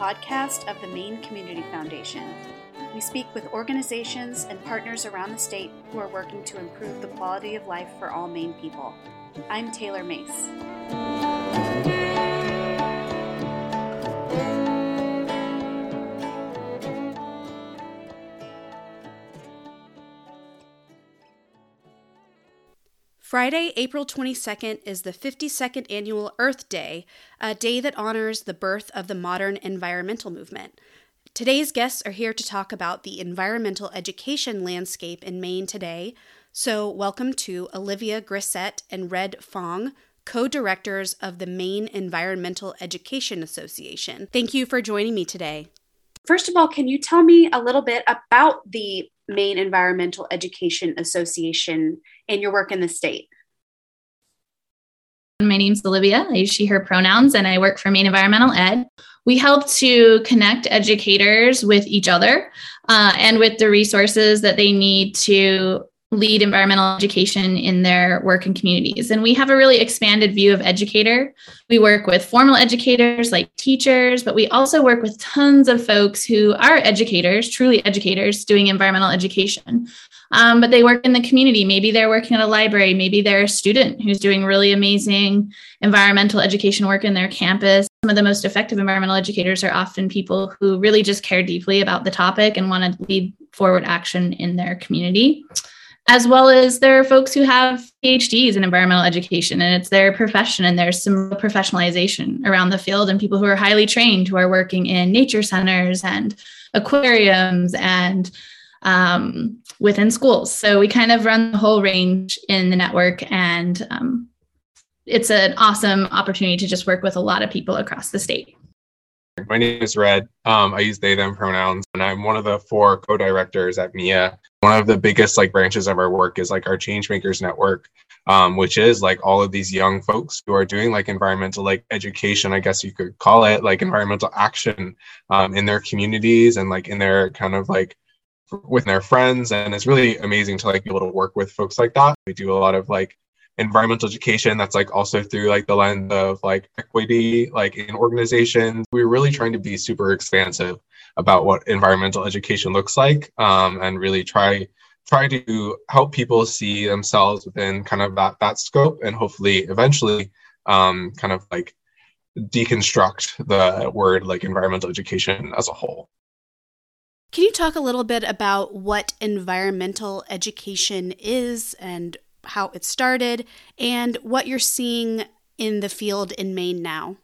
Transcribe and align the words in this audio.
podcast 0.00 0.66
of 0.66 0.80
the 0.80 0.86
Maine 0.86 1.20
Community 1.20 1.60
Foundation. 1.70 2.26
We 2.94 3.02
speak 3.02 3.26
with 3.34 3.44
organizations 3.48 4.46
and 4.48 4.64
partners 4.64 5.04
around 5.04 5.32
the 5.32 5.38
state 5.38 5.70
who 5.92 5.98
are 5.98 6.08
working 6.08 6.42
to 6.44 6.58
improve 6.58 7.02
the 7.02 7.08
quality 7.08 7.54
of 7.54 7.66
life 7.66 7.90
for 7.98 8.10
all 8.10 8.26
Maine 8.26 8.54
people. 8.54 8.94
I'm 9.50 9.70
Taylor 9.70 10.02
Mace. 10.02 10.48
Friday, 23.30 23.72
April 23.76 24.04
22nd 24.04 24.80
is 24.84 25.02
the 25.02 25.12
52nd 25.12 25.86
annual 25.88 26.32
Earth 26.40 26.68
Day, 26.68 27.06
a 27.40 27.54
day 27.54 27.78
that 27.78 27.96
honors 27.96 28.42
the 28.42 28.52
birth 28.52 28.90
of 28.92 29.06
the 29.06 29.14
modern 29.14 29.56
environmental 29.58 30.32
movement. 30.32 30.80
Today's 31.32 31.70
guests 31.70 32.02
are 32.04 32.10
here 32.10 32.34
to 32.34 32.44
talk 32.44 32.72
about 32.72 33.04
the 33.04 33.20
environmental 33.20 33.88
education 33.94 34.64
landscape 34.64 35.22
in 35.22 35.40
Maine 35.40 35.68
today. 35.68 36.14
So, 36.50 36.90
welcome 36.90 37.32
to 37.34 37.68
Olivia 37.72 38.20
Griset 38.20 38.82
and 38.90 39.12
Red 39.12 39.36
Fong, 39.40 39.92
co 40.24 40.48
directors 40.48 41.12
of 41.22 41.38
the 41.38 41.46
Maine 41.46 41.86
Environmental 41.86 42.74
Education 42.80 43.44
Association. 43.44 44.26
Thank 44.32 44.54
you 44.54 44.66
for 44.66 44.82
joining 44.82 45.14
me 45.14 45.24
today. 45.24 45.68
First 46.26 46.48
of 46.48 46.56
all, 46.56 46.66
can 46.66 46.88
you 46.88 46.98
tell 46.98 47.22
me 47.22 47.48
a 47.52 47.62
little 47.62 47.82
bit 47.82 48.02
about 48.08 48.68
the 48.68 49.08
Maine 49.30 49.58
Environmental 49.58 50.26
Education 50.30 50.94
Association 50.98 52.00
and 52.28 52.42
your 52.42 52.52
work 52.52 52.72
in 52.72 52.80
the 52.80 52.88
state? 52.88 53.28
My 55.40 55.56
name's 55.56 55.84
Olivia. 55.86 56.26
I 56.28 56.34
use 56.34 56.50
she, 56.50 56.66
her 56.66 56.80
pronouns, 56.80 57.34
and 57.34 57.46
I 57.46 57.58
work 57.58 57.78
for 57.78 57.90
Maine 57.90 58.06
Environmental 58.06 58.52
Ed. 58.52 58.86
We 59.24 59.38
help 59.38 59.66
to 59.68 60.20
connect 60.24 60.66
educators 60.70 61.64
with 61.64 61.86
each 61.86 62.08
other 62.08 62.52
uh, 62.88 63.12
and 63.16 63.38
with 63.38 63.58
the 63.58 63.70
resources 63.70 64.42
that 64.42 64.56
they 64.56 64.72
need 64.72 65.14
to 65.16 65.84
lead 66.12 66.42
environmental 66.42 66.96
education 66.96 67.56
in 67.56 67.82
their 67.82 68.20
work 68.24 68.44
and 68.44 68.58
communities. 68.58 69.12
And 69.12 69.22
we 69.22 69.32
have 69.34 69.48
a 69.48 69.56
really 69.56 69.78
expanded 69.78 70.34
view 70.34 70.52
of 70.52 70.60
educator. 70.60 71.32
We 71.68 71.78
work 71.78 72.08
with 72.08 72.24
formal 72.24 72.56
educators 72.56 73.30
like 73.30 73.54
teachers, 73.54 74.24
but 74.24 74.34
we 74.34 74.48
also 74.48 74.82
work 74.82 75.02
with 75.02 75.18
tons 75.18 75.68
of 75.68 75.84
folks 75.84 76.24
who 76.24 76.54
are 76.54 76.78
educators, 76.78 77.48
truly 77.48 77.84
educators, 77.86 78.44
doing 78.44 78.66
environmental 78.66 79.10
education. 79.10 79.86
Um, 80.32 80.60
but 80.60 80.72
they 80.72 80.82
work 80.82 81.04
in 81.04 81.12
the 81.12 81.22
community. 81.22 81.64
Maybe 81.64 81.92
they're 81.92 82.08
working 82.08 82.36
at 82.36 82.42
a 82.42 82.46
library. 82.46 82.92
Maybe 82.92 83.22
they're 83.22 83.44
a 83.44 83.48
student 83.48 84.02
who's 84.02 84.18
doing 84.18 84.44
really 84.44 84.72
amazing 84.72 85.52
environmental 85.80 86.40
education 86.40 86.88
work 86.88 87.04
in 87.04 87.14
their 87.14 87.28
campus. 87.28 87.88
Some 88.02 88.10
of 88.10 88.16
the 88.16 88.22
most 88.22 88.44
effective 88.44 88.78
environmental 88.78 89.16
educators 89.16 89.62
are 89.62 89.72
often 89.72 90.08
people 90.08 90.54
who 90.58 90.80
really 90.80 91.04
just 91.04 91.22
care 91.22 91.42
deeply 91.42 91.80
about 91.80 92.02
the 92.02 92.10
topic 92.10 92.56
and 92.56 92.68
want 92.68 92.96
to 92.96 93.04
lead 93.04 93.32
forward 93.52 93.84
action 93.84 94.32
in 94.32 94.56
their 94.56 94.74
community 94.76 95.44
as 96.08 96.26
well 96.26 96.48
as 96.48 96.80
there 96.80 96.98
are 96.98 97.04
folks 97.04 97.32
who 97.32 97.42
have 97.42 97.90
PhDs 98.04 98.56
in 98.56 98.64
environmental 98.64 99.04
education 99.04 99.62
and 99.62 99.80
it's 99.80 99.90
their 99.90 100.12
profession 100.12 100.64
and 100.64 100.78
there's 100.78 101.02
some 101.02 101.30
professionalization 101.32 102.44
around 102.46 102.70
the 102.70 102.78
field 102.78 103.08
and 103.08 103.20
people 103.20 103.38
who 103.38 103.44
are 103.44 103.56
highly 103.56 103.86
trained 103.86 104.26
who 104.26 104.36
are 104.36 104.48
working 104.48 104.86
in 104.86 105.12
nature 105.12 105.42
centers 105.42 106.02
and 106.02 106.34
aquariums 106.74 107.74
and 107.74 108.30
um, 108.82 109.56
within 109.78 110.10
schools. 110.10 110.52
So 110.52 110.80
we 110.80 110.88
kind 110.88 111.12
of 111.12 111.24
run 111.24 111.52
the 111.52 111.58
whole 111.58 111.82
range 111.82 112.38
in 112.48 112.70
the 112.70 112.76
network 112.76 113.30
and 113.30 113.86
um, 113.90 114.28
it's 115.06 115.30
an 115.30 115.54
awesome 115.58 116.06
opportunity 116.06 116.56
to 116.56 116.66
just 116.66 116.86
work 116.86 117.02
with 117.02 117.16
a 117.16 117.20
lot 117.20 117.42
of 117.42 117.50
people 117.50 117.76
across 117.76 118.10
the 118.10 118.18
state. 118.18 118.56
My 119.48 119.58
name 119.58 119.82
is 119.82 119.96
Red. 119.96 120.28
Um, 120.44 120.74
I 120.74 120.80
use 120.80 120.98
they, 120.98 121.14
them 121.14 121.34
pronouns, 121.34 121.86
and 121.94 122.02
I'm 122.02 122.22
one 122.22 122.36
of 122.36 122.44
the 122.44 122.58
four 122.58 122.98
co 122.98 123.16
directors 123.16 123.78
at 123.78 123.94
MEEA. 123.94 124.36
One 124.60 124.78
of 124.78 124.86
the 124.86 124.98
biggest 124.98 125.38
like 125.38 125.52
branches 125.52 125.86
of 125.88 125.98
our 125.98 126.10
work 126.10 126.38
is 126.38 126.50
like 126.50 126.66
our 126.66 126.76
Changemakers 126.76 127.40
Network, 127.40 127.88
um, 128.26 128.56
which 128.56 128.76
is 128.76 129.00
like 129.00 129.24
all 129.24 129.42
of 129.42 129.52
these 129.52 129.72
young 129.72 130.02
folks 130.02 130.42
who 130.46 130.52
are 130.52 130.66
doing 130.66 130.92
like 130.92 131.08
environmental 131.08 131.64
like 131.64 131.84
education, 131.90 132.52
I 132.52 132.60
guess 132.60 132.84
you 132.84 132.92
could 132.92 133.18
call 133.18 133.44
it, 133.44 133.64
like 133.64 133.80
environmental 133.80 134.30
action 134.34 134.96
um, 135.30 135.56
in 135.56 135.64
their 135.64 135.80
communities 135.80 136.58
and 136.58 136.68
like 136.68 136.88
in 136.88 136.98
their 136.98 137.30
kind 137.30 137.54
of 137.54 137.70
like 137.70 137.96
with 138.64 138.84
their 138.84 139.00
friends. 139.00 139.50
And 139.50 139.74
it's 139.74 139.86
really 139.86 140.18
amazing 140.18 140.58
to 140.58 140.66
like 140.66 140.84
be 140.84 140.90
able 140.90 141.00
to 141.00 141.06
work 141.06 141.36
with 141.36 141.52
folks 141.52 141.78
like 141.78 141.94
that. 141.94 142.14
We 142.26 142.34
do 142.34 142.52
a 142.52 142.58
lot 142.58 142.74
of 142.74 142.90
like 142.90 143.16
environmental 143.60 144.08
education 144.08 144.56
that's 144.56 144.74
like 144.74 144.94
also 144.94 145.22
through 145.22 145.48
like 145.48 145.66
the 145.66 145.74
lens 145.76 146.12
of 146.12 146.40
like 146.42 146.70
equity 146.78 147.50
like 147.50 147.76
in 147.76 147.94
organizations 147.94 148.86
we're 148.90 149.06
really 149.06 149.30
trying 149.30 149.52
to 149.52 149.58
be 149.58 149.76
super 149.76 150.12
expansive 150.12 150.78
about 151.16 151.44
what 151.44 151.66
environmental 151.66 152.24
education 152.24 152.72
looks 152.72 152.96
like 152.96 153.32
um, 153.38 153.80
and 153.82 153.98
really 153.98 154.24
try 154.24 154.66
try 155.08 155.26
to 155.26 155.76
help 155.88 156.12
people 156.12 156.46
see 156.46 156.86
themselves 156.86 157.44
within 157.44 157.82
kind 157.84 158.02
of 158.02 158.14
that 158.14 158.36
that 158.40 158.58
scope 158.58 159.00
and 159.04 159.16
hopefully 159.16 159.58
eventually 159.58 160.30
um, 160.66 161.12
kind 161.16 161.32
of 161.32 161.46
like 161.50 161.74
deconstruct 162.38 163.36
the 163.48 163.90
word 163.90 164.26
like 164.26 164.44
environmental 164.44 164.88
education 164.88 165.52
as 165.56 165.68
a 165.68 165.72
whole 165.72 166.08
can 167.32 167.44
you 167.44 167.52
talk 167.52 167.76
a 167.76 167.80
little 167.80 168.04
bit 168.04 168.24
about 168.24 168.74
what 168.74 169.12
environmental 169.20 170.24
education 170.28 171.12
is 171.12 171.74
and 171.74 172.16
how 172.44 172.70
it 172.74 172.84
started, 172.84 173.46
and 173.78 174.16
what 174.22 174.46
you're 174.46 174.58
seeing 174.58 175.24
in 175.58 175.80
the 175.80 175.88
field 175.88 176.32
in 176.32 176.54
Maine 176.54 176.82
now. 176.82 177.16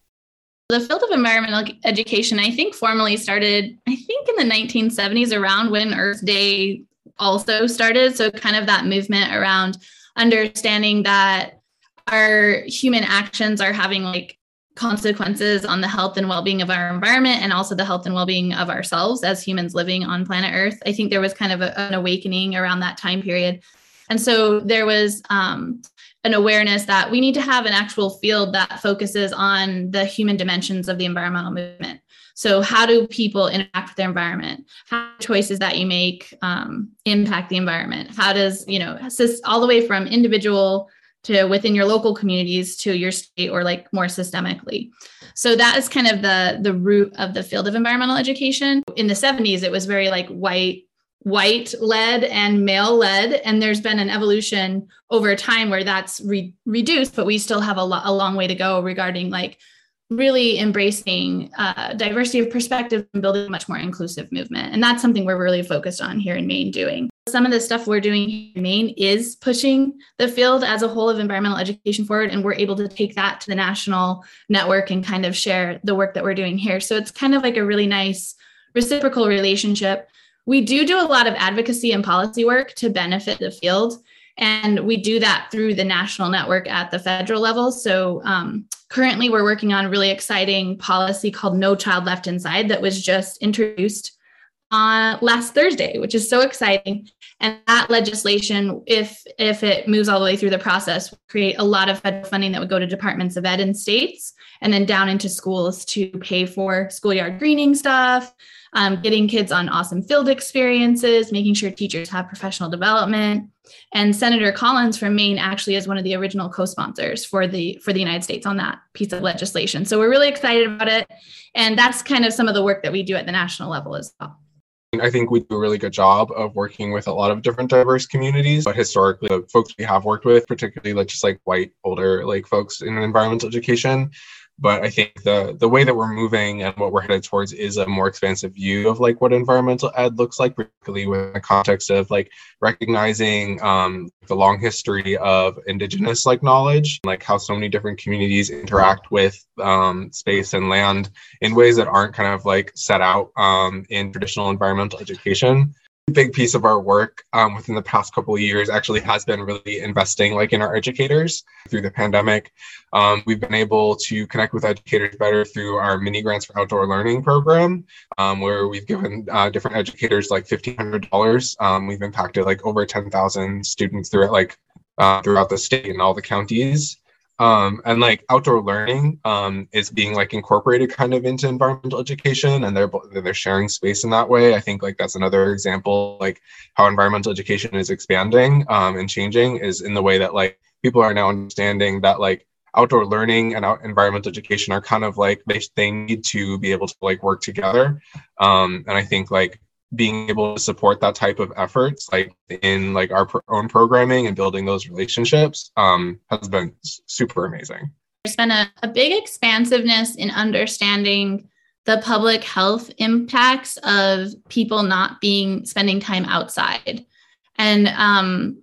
The 0.69 0.81
field 0.81 1.03
of 1.03 1.11
environmental 1.11 1.77
education, 1.85 2.41
I 2.41 2.51
think, 2.51 2.75
formally 2.75 3.17
started, 3.17 3.79
I 3.87 3.95
think, 3.95 4.29
in 4.29 4.49
the 4.49 4.55
1970s, 4.55 5.37
around 5.37 5.71
when 5.71 5.95
Earth 5.95 6.25
Day 6.25 6.83
also 7.19 7.67
started. 7.67 8.17
So, 8.17 8.31
kind 8.31 8.57
of 8.57 8.67
that 8.67 8.85
movement 8.85 9.33
around 9.33 9.79
understanding 10.17 11.05
that 11.05 11.61
our 12.09 12.63
human 12.67 13.05
actions 13.05 13.61
are 13.61 13.73
having 13.73 14.03
like 14.03 14.39
consequences 14.77 15.65
on 15.65 15.81
the 15.81 15.89
health 15.89 16.17
and 16.19 16.29
well-being 16.29 16.61
of 16.63 16.71
our 16.71 16.93
environment 16.93 17.43
and 17.43 17.53
also 17.53 17.75
the 17.75 17.85
health 17.85 18.05
and 18.05 18.15
well-being 18.15 18.53
of 18.53 18.69
ourselves 18.69 19.25
as 19.25 19.43
humans 19.43 19.75
living 19.75 20.05
on 20.05 20.27
planet 20.27 20.53
earth 20.55 20.79
i 20.85 20.93
think 20.93 21.11
there 21.11 21.21
was 21.21 21.33
kind 21.33 21.51
of 21.51 21.63
a, 21.63 21.81
an 21.81 21.95
awakening 21.95 22.55
around 22.55 22.81
that 22.81 22.99
time 22.99 23.23
period 23.23 23.63
and 24.11 24.21
so 24.21 24.61
there 24.61 24.87
was 24.87 25.23
um, 25.31 25.83
an 26.25 26.35
awareness 26.35 26.85
that 26.85 27.11
we 27.11 27.21
need 27.21 27.35
to 27.35 27.41
have 27.41 27.67
an 27.67 27.73
actual 27.73 28.11
field 28.11 28.53
that 28.55 28.81
focuses 28.81 29.33
on 29.33 29.91
the 29.91 30.05
human 30.05 30.37
dimensions 30.37 30.89
of 30.89 30.99
the 30.99 31.05
environmental 31.05 31.53
movement. 31.53 32.01
So, 32.35 32.61
how 32.61 32.85
do 32.85 33.07
people 33.07 33.49
interact 33.49 33.91
with 33.91 33.97
their 33.97 34.09
environment? 34.09 34.67
How 34.89 35.11
choices 35.21 35.59
that 35.61 35.79
you 35.79 35.87
make 35.87 36.35
um, 36.43 36.91
impact 37.07 37.49
the 37.49 37.57
environment? 37.57 38.11
How 38.15 38.33
does, 38.33 38.67
you 38.69 38.79
know, 38.79 38.99
all 39.45 39.61
the 39.61 39.67
way 39.67 39.87
from 39.87 40.07
individual 40.07 40.91
to 41.27 41.45
within 41.47 41.75
your 41.75 41.85
local 41.85 42.15
communities 42.15 42.77
to 42.77 42.97
your 42.97 43.11
state 43.11 43.51
or 43.51 43.65
like 43.65 43.93
more 43.93 44.07
systemically. 44.07 44.91
So 45.35 45.57
that 45.57 45.77
is 45.77 45.89
kind 45.89 46.07
of 46.07 46.23
the 46.23 46.59
the 46.63 46.73
root 46.73 47.13
of 47.19 47.35
the 47.35 47.43
field 47.43 47.67
of 47.67 47.75
environmental 47.75 48.17
education. 48.17 48.83
In 48.95 49.09
the 49.09 49.15
70s, 49.15 49.63
it 49.63 49.73
was 49.73 49.87
very 49.87 50.09
like 50.09 50.29
white 50.29 50.85
white 51.21 51.75
led 51.81 52.25
and 52.25 52.65
male 52.65 52.97
led 52.97 53.33
and 53.33 53.61
there's 53.61 53.81
been 53.81 53.99
an 53.99 54.11
evolution 54.11 54.87
over 55.11 55.35
time 55.35 55.71
where 55.71 55.83
that's 55.83 56.21
re- 56.21 56.55
reduced 56.67 57.17
but 57.17 57.27
we 57.27 57.37
still 57.37 57.61
have 57.61 57.79
a, 57.79 57.85
lo- 57.85 58.01
a 58.05 58.15
long 58.15 58.37
way 58.37 58.47
to 58.47 58.55
go 58.55 58.81
regarding 58.81 59.29
like 59.31 59.59
really 60.11 60.59
embracing 60.59 61.51
uh, 61.59 61.93
diversity 61.95 62.39
of 62.39 62.51
perspective 62.51 63.07
and 63.13 63.23
building 63.23 63.47
a 63.47 63.51
much 63.51 63.69
more 63.69 63.79
inclusive 63.79 64.31
movement. 64.31 64.73
And 64.73 64.83
that's 64.83 65.03
something 65.03 65.25
we're 65.25 65.43
really 65.43 65.63
focused 65.63 66.01
on 66.01 66.21
here 66.21 66.37
in 66.37 66.47
maine 66.47 66.71
doing. 66.71 67.11
Some 67.29 67.45
of 67.45 67.51
the 67.51 67.61
stuff 67.61 67.89
we're 67.89 68.01
doing 68.01 68.29
here 68.29 68.53
in 68.55 68.63
maine 68.63 68.95
is 68.97 69.35
pushing 69.35 69.99
the 70.19 70.29
field 70.29 70.63
as 70.63 70.83
a 70.83 70.89
whole 70.89 71.11
of 71.11 71.19
environmental 71.19 71.59
education 71.59 72.05
forward 72.05 72.31
and 72.31 72.45
we're 72.45 72.55
able 72.55 72.77
to 72.77 72.87
take 72.87 73.17
that 73.17 73.41
to 73.41 73.49
the 73.49 73.57
national 73.57 74.25
network 74.49 74.91
and 74.93 75.05
kind 75.05 75.27
of 75.27 75.37
share 75.37 75.81
the 75.83 75.95
work 75.95 76.15
that 76.15 76.23
we're 76.23 76.35
doing 76.35 76.57
here. 76.57 76.79
So 76.79 76.97
it's 76.97 77.11
kind 77.11 77.35
of 77.35 77.43
like 77.43 77.57
a 77.57 77.65
really 77.65 77.87
nice 77.89 78.37
reciprocal 78.77 79.27
relationship 79.27 80.09
we 80.47 80.61
do 80.61 80.87
do 80.87 80.99
a 80.99 81.03
lot 81.03 81.27
of 81.27 81.35
advocacy 81.35 81.93
and 81.93 82.05
policy 82.05 82.45
work 82.45 82.73
to 82.75 82.89
benefit 82.89 83.39
the 83.39 83.51
field. 83.51 84.03
And 84.39 84.81
we 84.81 84.97
do 84.97 85.19
that 85.21 85.49
through 85.51 85.75
the 85.75 85.85
national 85.85 86.29
network 86.29 86.69
at 86.69 86.91
the 86.91 86.99
federal 86.99 87.41
level. 87.41 87.73
So 87.73 88.23
um, 88.25 88.67
currently, 88.91 89.31
we're 89.31 89.43
working 89.43 89.73
on 89.73 89.87
a 89.87 89.91
really 89.91 90.11
exciting 90.11 90.77
policy 90.79 91.31
called 91.31 91.57
No 91.57 91.75
Child 91.75 92.05
Left 92.05 92.27
Inside 92.27 92.69
that 92.69 92.83
was 92.83 93.03
just 93.03 93.43
introduced 93.43 94.17
on 94.71 95.19
last 95.23 95.55
Thursday, 95.55 95.99
which 95.99 96.15
is 96.15 96.29
so 96.29 96.41
exciting. 96.41 97.09
And 97.41 97.59
that 97.67 97.89
legislation, 97.89 98.83
if 98.87 99.23
if 99.39 99.63
it 99.63 99.89
moves 99.89 100.09
all 100.09 100.19
the 100.19 100.25
way 100.25 100.37
through 100.37 100.51
the 100.51 100.59
process, 100.59 101.15
create 101.29 101.57
a 101.59 101.65
lot 101.65 101.89
of 101.89 102.01
federal 102.01 102.25
funding 102.25 102.53
that 102.53 102.61
would 102.61 102.71
go 102.71 102.79
to 102.79 102.87
departments 102.87 103.37
of 103.37 103.47
ed 103.47 103.61
in 103.61 103.75
states 103.75 104.35
and 104.61 104.73
then 104.73 104.85
down 104.85 105.09
into 105.09 105.29
schools 105.29 105.85
to 105.87 106.09
pay 106.21 106.47
for 106.47 106.89
schoolyard 106.91 107.39
greening 107.39 107.75
stuff, 107.75 108.35
um, 108.77 109.01
getting 109.01 109.27
kids 109.27 109.51
on 109.51 109.71
awesome 109.71 110.03
field 110.03 110.29
experiences, 110.29 111.33
making 111.33 111.55
sure 111.55 111.71
teachers 111.71 112.11
have 112.11 112.29
professional 112.29 112.69
development. 112.69 113.51
And 113.95 114.15
Senator 114.15 114.53
Collins 114.53 114.99
from 114.99 115.17
Maine 115.17 115.39
actually 115.39 115.77
is 115.77 115.89
one 115.89 115.97
of 115.97 116.05
the 116.05 116.15
original 116.15 116.51
co-sponsors 116.51 117.25
for 117.25 117.49
the 117.49 117.81
for 117.83 117.93
the 117.93 117.99
United 117.99 118.23
States 118.23 118.47
on 118.47 118.59
that 118.59 118.79
piece 118.93 119.13
of 119.13 119.23
legislation. 119.23 119.87
So 119.87 119.99
we're 119.99 120.11
really 120.11 120.29
excited 120.29 120.67
about 120.67 120.89
it, 120.89 121.11
and 121.55 121.77
that's 121.77 122.03
kind 122.03 122.25
of 122.25 122.33
some 122.33 122.49
of 122.49 122.55
the 122.55 122.63
work 122.63 122.83
that 122.83 122.93
we 122.93 123.03
do 123.03 123.17
at 123.17 123.25
the 123.27 123.33
national 123.33 123.71
level 123.71 123.97
as 123.97 124.13
well. 124.21 124.39
I 125.01 125.11
think 125.11 125.31
we 125.31 125.41
do 125.41 125.57
a 125.57 125.59
really 125.59 125.79
good 125.79 125.93
job 125.93 126.31
of 126.33 126.55
working 126.55 126.93
with 126.93 127.09
a 127.09 127.13
lot 127.13 127.31
of 127.31 127.43
different 127.43 127.71
diverse 127.71 128.07
communities. 128.07 128.65
But 128.65 128.77
historically, 128.77 129.29
the 129.29 129.47
folks 129.53 129.75
we 129.79 129.85
have 129.85 130.05
worked 130.05 130.25
with, 130.25 130.47
particularly 130.47 130.95
like 130.95 131.09
just 131.09 131.25
like 131.25 131.41
white 131.45 131.73
older 131.83 132.25
like 132.27 132.47
folks 132.47 132.83
in 132.83 132.97
environmental 132.99 133.49
education, 133.49 134.11
but 134.59 134.83
i 134.83 134.91
think 134.91 135.23
the 135.23 135.57
the 135.59 135.69
way 135.69 135.85
that 135.85 135.95
we're 135.95 136.13
moving 136.13 136.63
and 136.63 136.75
what 136.77 136.93
we're 136.93 137.01
headed 137.01 137.23
towards 137.23 137.53
is 137.53 137.77
a 137.77 137.87
more 137.87 138.09
expansive 138.09 138.55
view 138.55 138.89
of 138.89 139.01
like 139.01 139.21
what 139.21 139.33
environmental 139.33 139.91
ed 139.97 140.17
looks 140.19 140.39
like 140.39 140.57
particularly 140.57 141.07
within 141.07 141.33
the 141.33 141.41
context 141.41 141.91
of 141.91 142.11
like 142.11 142.31
recognizing 142.61 143.63
um, 143.63 144.09
the 144.29 144.35
long 144.35 144.59
history 144.59 145.17
of 145.19 145.59
indigenous 145.67 146.27
like 146.27 146.43
knowledge 146.43 147.01
like 147.05 147.23
how 147.23 147.37
so 147.37 147.55
many 147.55 147.69
different 147.69 147.99
communities 147.99 148.51
interact 148.51 149.11
with 149.11 149.45
um, 149.61 150.11
space 150.13 150.55
and 150.55 150.69
land 150.69 151.11
in 151.41 151.55
ways 151.55 151.77
that 151.77 151.89
aren't 151.89 152.15
kind 152.15 152.33
of 152.33 152.45
like 152.45 152.73
set 152.75 153.01
out 153.01 153.31
um, 153.37 153.85
in 153.91 154.13
traditional 154.13 154.51
environmental 154.51 154.99
education 155.01 155.75
big 156.13 156.33
piece 156.33 156.55
of 156.55 156.65
our 156.65 156.79
work 156.79 157.25
um, 157.33 157.57
within 157.57 157.75
the 157.75 157.83
past 157.83 158.15
couple 158.15 158.35
of 158.35 158.41
years 158.41 158.71
actually 158.71 159.01
has 159.01 159.25
been 159.25 159.41
really 159.41 159.81
investing 159.81 160.35
like 160.35 160.53
in 160.53 160.63
our 160.63 160.77
educators 160.77 161.43
through 161.69 161.81
the 161.81 161.91
pandemic. 161.91 162.53
Um, 162.93 163.25
we've 163.27 163.41
been 163.41 163.55
able 163.55 163.97
to 163.97 164.27
connect 164.29 164.55
with 164.55 164.65
educators 164.65 165.17
better 165.17 165.45
through 165.45 165.77
our 165.77 165.99
mini 165.99 166.23
grants 166.23 166.45
for 166.47 166.59
outdoor 166.61 166.87
learning 166.87 167.25
program 167.25 167.85
um, 168.19 168.41
where 168.41 168.69
we've 168.69 168.87
given 168.87 169.27
uh, 169.31 169.51
different 169.51 169.77
educators 169.77 170.31
like 170.31 170.47
$1500 170.47 171.61
um, 171.61 171.87
we've 171.89 172.03
impacted 172.03 172.45
like 172.45 172.65
over 172.65 172.87
10000 172.87 173.67
students 173.67 174.09
through 174.09 174.25
it 174.25 174.31
like 174.31 174.57
uh, 174.99 175.21
throughout 175.23 175.49
the 175.49 175.59
state 175.59 175.87
and 175.87 176.01
all 176.01 176.15
the 176.15 176.23
counties 176.23 176.99
um, 177.39 177.83
and 177.85 178.01
like 178.01 178.25
outdoor 178.31 178.63
learning 178.63 179.21
um, 179.25 179.69
is 179.73 179.91
being 179.91 180.15
like 180.15 180.33
incorporated 180.33 180.91
kind 180.91 181.13
of 181.13 181.25
into 181.25 181.49
environmental 181.49 182.01
education 182.01 182.65
and 182.65 182.77
they're 182.77 182.91
they're 183.13 183.35
sharing 183.35 183.69
space 183.69 184.05
in 184.05 184.11
that 184.11 184.29
way. 184.29 184.55
I 184.55 184.61
think 184.61 184.83
like 184.83 184.97
that's 184.97 185.17
another 185.17 185.53
example 185.53 186.17
like 186.21 186.41
how 186.75 186.87
environmental 186.87 187.33
education 187.33 187.75
is 187.75 187.91
expanding 187.91 188.65
um, 188.69 188.97
and 188.97 189.09
changing 189.09 189.59
is 189.59 189.83
in 189.83 189.95
the 189.95 190.03
way 190.03 190.19
that 190.19 190.35
like 190.35 190.59
people 190.83 191.03
are 191.03 191.15
now 191.15 191.29
understanding 191.29 192.01
that 192.03 192.21
like 192.21 192.47
outdoor 192.75 193.07
learning 193.07 193.55
and 193.55 193.65
out 193.65 193.83
environmental 193.83 194.31
education 194.31 194.73
are 194.73 194.83
kind 194.83 195.05
of 195.05 195.17
like 195.17 195.43
they, 195.47 195.61
they 195.77 195.91
need 195.91 196.25
to 196.25 196.59
be 196.59 196.73
able 196.73 196.87
to 196.87 196.97
like 197.03 197.23
work 197.23 197.41
together. 197.41 198.01
Um, 198.39 198.85
and 198.87 198.97
i 198.97 199.03
think 199.03 199.31
like 199.31 199.61
being 199.95 200.29
able 200.29 200.55
to 200.55 200.61
support 200.61 201.01
that 201.01 201.15
type 201.15 201.39
of 201.39 201.53
efforts 201.57 202.09
like 202.13 202.35
in 202.63 202.93
like 202.93 203.13
our 203.13 203.29
own 203.49 203.69
programming 203.69 204.27
and 204.27 204.35
building 204.35 204.65
those 204.65 204.89
relationships 204.89 205.71
um, 205.77 206.19
has 206.29 206.49
been 206.49 206.75
super 206.83 207.47
amazing. 207.47 207.91
There's 208.25 208.37
been 208.37 208.51
a, 208.51 208.71
a 208.83 208.89
big 208.89 209.13
expansiveness 209.13 210.17
in 210.17 210.31
understanding 210.31 211.49
the 211.85 211.99
public 211.99 212.43
health 212.43 212.91
impacts 212.99 213.77
of 213.85 214.31
people 214.49 214.83
not 214.83 215.21
being 215.21 215.65
spending 215.65 216.01
time 216.01 216.25
outside. 216.25 217.07
And 217.57 217.87
um, 217.89 218.63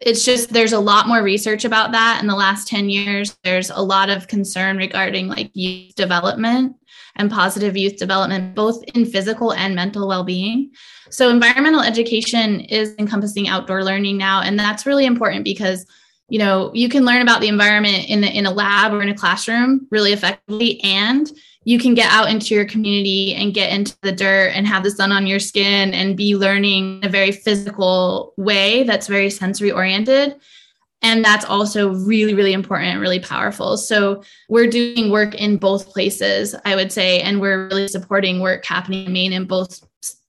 it's 0.00 0.24
just 0.24 0.54
there's 0.54 0.72
a 0.72 0.80
lot 0.80 1.06
more 1.06 1.22
research 1.22 1.66
about 1.66 1.92
that. 1.92 2.20
In 2.22 2.26
the 2.26 2.34
last 2.34 2.66
10 2.66 2.88
years 2.88 3.36
there's 3.44 3.70
a 3.70 3.80
lot 3.80 4.08
of 4.08 4.26
concern 4.26 4.78
regarding 4.78 5.28
like 5.28 5.50
youth 5.54 5.94
development 5.94 6.76
and 7.16 7.30
positive 7.30 7.76
youth 7.76 7.96
development, 7.96 8.54
both 8.54 8.82
in 8.94 9.04
physical 9.04 9.52
and 9.52 9.74
mental 9.74 10.08
well 10.08 10.24
being. 10.24 10.70
So, 11.10 11.28
environmental 11.28 11.82
education 11.82 12.60
is 12.60 12.94
encompassing 12.98 13.48
outdoor 13.48 13.84
learning 13.84 14.16
now. 14.16 14.42
And 14.42 14.58
that's 14.58 14.86
really 14.86 15.06
important 15.06 15.44
because 15.44 15.86
you 16.28 16.38
know 16.38 16.70
you 16.72 16.88
can 16.88 17.04
learn 17.04 17.20
about 17.20 17.40
the 17.40 17.48
environment 17.48 18.08
in, 18.08 18.24
in 18.24 18.46
a 18.46 18.50
lab 18.50 18.92
or 18.92 19.02
in 19.02 19.10
a 19.10 19.14
classroom 19.14 19.86
really 19.90 20.12
effectively 20.12 20.80
and 20.82 21.30
you 21.64 21.78
can 21.78 21.94
get 21.94 22.10
out 22.10 22.30
into 22.30 22.54
your 22.54 22.64
community 22.64 23.34
and 23.34 23.54
get 23.54 23.72
into 23.72 23.94
the 24.02 24.12
dirt 24.12 24.52
and 24.54 24.66
have 24.66 24.82
the 24.82 24.90
sun 24.90 25.12
on 25.12 25.26
your 25.26 25.38
skin 25.38 25.92
and 25.92 26.16
be 26.16 26.34
learning 26.34 27.00
in 27.00 27.06
a 27.06 27.10
very 27.10 27.32
physical 27.32 28.32
way 28.36 28.82
that's 28.84 29.06
very 29.06 29.30
sensory 29.30 29.70
oriented 29.70 30.36
and 31.02 31.24
that's 31.24 31.44
also 31.44 31.92
really, 31.92 32.34
really 32.34 32.52
important 32.52 32.92
and 32.92 33.00
really 33.00 33.18
powerful. 33.18 33.76
So 33.76 34.22
we're 34.48 34.68
doing 34.68 35.10
work 35.10 35.34
in 35.34 35.56
both 35.56 35.88
places, 35.88 36.54
I 36.64 36.76
would 36.76 36.92
say, 36.92 37.20
and 37.20 37.40
we're 37.40 37.68
really 37.68 37.88
supporting 37.88 38.40
work 38.40 38.64
happening 38.64 39.06
in 39.06 39.12
Maine 39.12 39.32
in 39.32 39.46
both 39.46 39.80